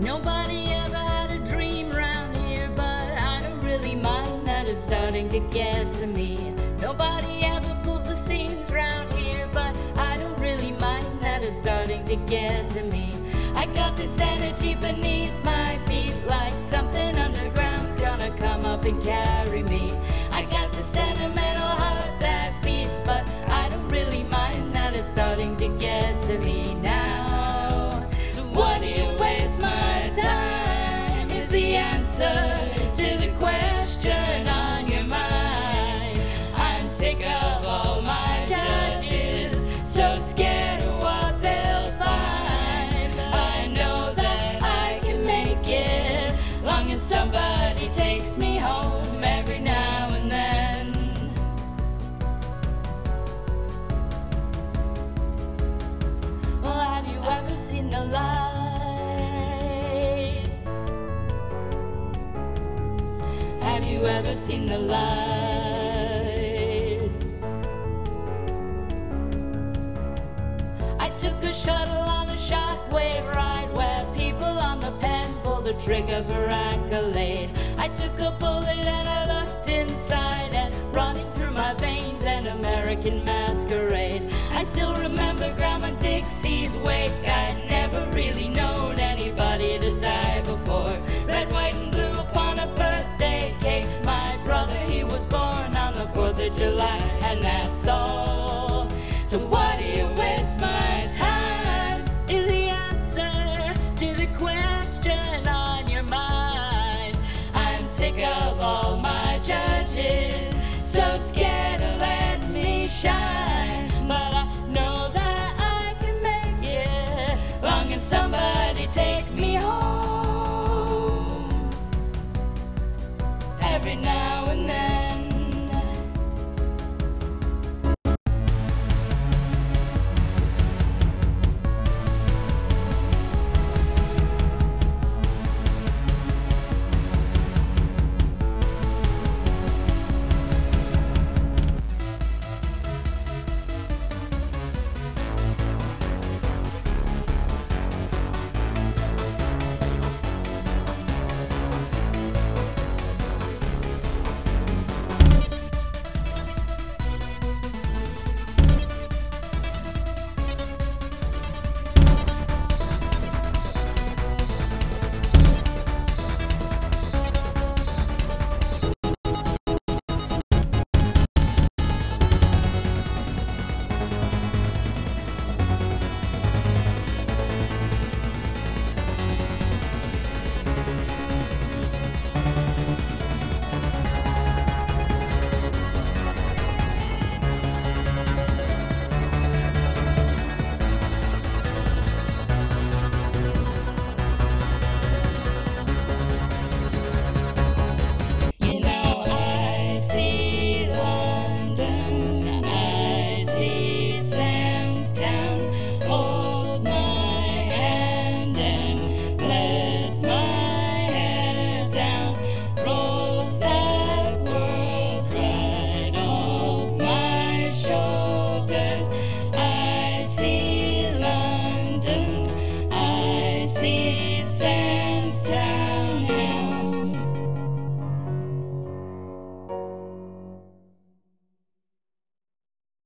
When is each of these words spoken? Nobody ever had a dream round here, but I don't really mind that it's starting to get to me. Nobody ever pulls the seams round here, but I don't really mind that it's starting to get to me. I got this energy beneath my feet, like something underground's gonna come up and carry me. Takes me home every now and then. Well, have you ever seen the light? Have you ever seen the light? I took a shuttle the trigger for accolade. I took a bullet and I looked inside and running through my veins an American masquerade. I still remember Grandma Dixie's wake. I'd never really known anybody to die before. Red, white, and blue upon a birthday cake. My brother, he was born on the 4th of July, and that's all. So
Nobody 0.00 0.64
ever 0.72 0.96
had 0.96 1.30
a 1.30 1.38
dream 1.40 1.90
round 1.92 2.34
here, 2.38 2.70
but 2.74 2.84
I 2.84 3.42
don't 3.42 3.60
really 3.60 3.94
mind 3.94 4.46
that 4.46 4.66
it's 4.66 4.82
starting 4.82 5.28
to 5.28 5.40
get 5.50 5.92
to 5.96 6.06
me. 6.06 6.54
Nobody 6.80 7.44
ever 7.44 7.78
pulls 7.82 8.06
the 8.06 8.16
seams 8.16 8.70
round 8.70 9.12
here, 9.12 9.46
but 9.52 9.76
I 9.98 10.16
don't 10.16 10.40
really 10.40 10.72
mind 10.72 11.20
that 11.20 11.42
it's 11.42 11.58
starting 11.58 12.02
to 12.06 12.16
get 12.16 12.70
to 12.70 12.82
me. 12.84 13.14
I 13.54 13.66
got 13.66 13.94
this 13.94 14.18
energy 14.18 14.74
beneath 14.74 15.34
my 15.44 15.76
feet, 15.86 16.14
like 16.26 16.54
something 16.54 17.16
underground's 17.16 17.94
gonna 18.00 18.34
come 18.38 18.64
up 18.64 18.86
and 18.86 19.04
carry 19.04 19.64
me. 19.64 19.92
Takes 48.00 48.36
me 48.38 48.56
home 48.56 49.22
every 49.22 49.58
now 49.58 50.08
and 50.16 50.30
then. 50.36 50.86
Well, 56.62 56.80
have 56.94 57.06
you 57.12 57.20
ever 57.36 57.56
seen 57.68 57.90
the 57.90 58.04
light? 58.16 58.40
Have 63.68 63.84
you 63.92 64.00
ever 64.06 64.34
seen 64.34 64.64
the 64.64 64.78
light? 64.78 65.50
I 70.98 71.08
took 71.22 71.38
a 71.42 71.52
shuttle 71.52 72.09
the 75.72 75.82
trigger 75.82 76.24
for 76.24 76.46
accolade. 76.46 77.48
I 77.78 77.86
took 77.88 78.18
a 78.18 78.32
bullet 78.40 78.86
and 78.96 79.08
I 79.08 79.20
looked 79.32 79.68
inside 79.68 80.52
and 80.52 80.74
running 80.92 81.30
through 81.32 81.52
my 81.52 81.74
veins 81.74 82.24
an 82.24 82.48
American 82.48 83.22
masquerade. 83.24 84.22
I 84.50 84.64
still 84.64 84.94
remember 84.96 85.54
Grandma 85.54 85.90
Dixie's 86.02 86.76
wake. 86.78 87.12
I'd 87.24 87.68
never 87.68 88.10
really 88.10 88.48
known 88.48 88.98
anybody 88.98 89.78
to 89.78 90.00
die 90.00 90.40
before. 90.40 90.96
Red, 91.26 91.52
white, 91.52 91.74
and 91.74 91.92
blue 91.92 92.18
upon 92.18 92.58
a 92.58 92.66
birthday 92.66 93.54
cake. 93.60 93.86
My 94.04 94.38
brother, 94.44 94.78
he 94.88 95.04
was 95.04 95.24
born 95.26 95.76
on 95.76 95.92
the 95.92 96.06
4th 96.14 96.44
of 96.44 96.56
July, 96.56 96.98
and 97.22 97.40
that's 97.42 97.86
all. 97.86 98.88
So 99.28 99.38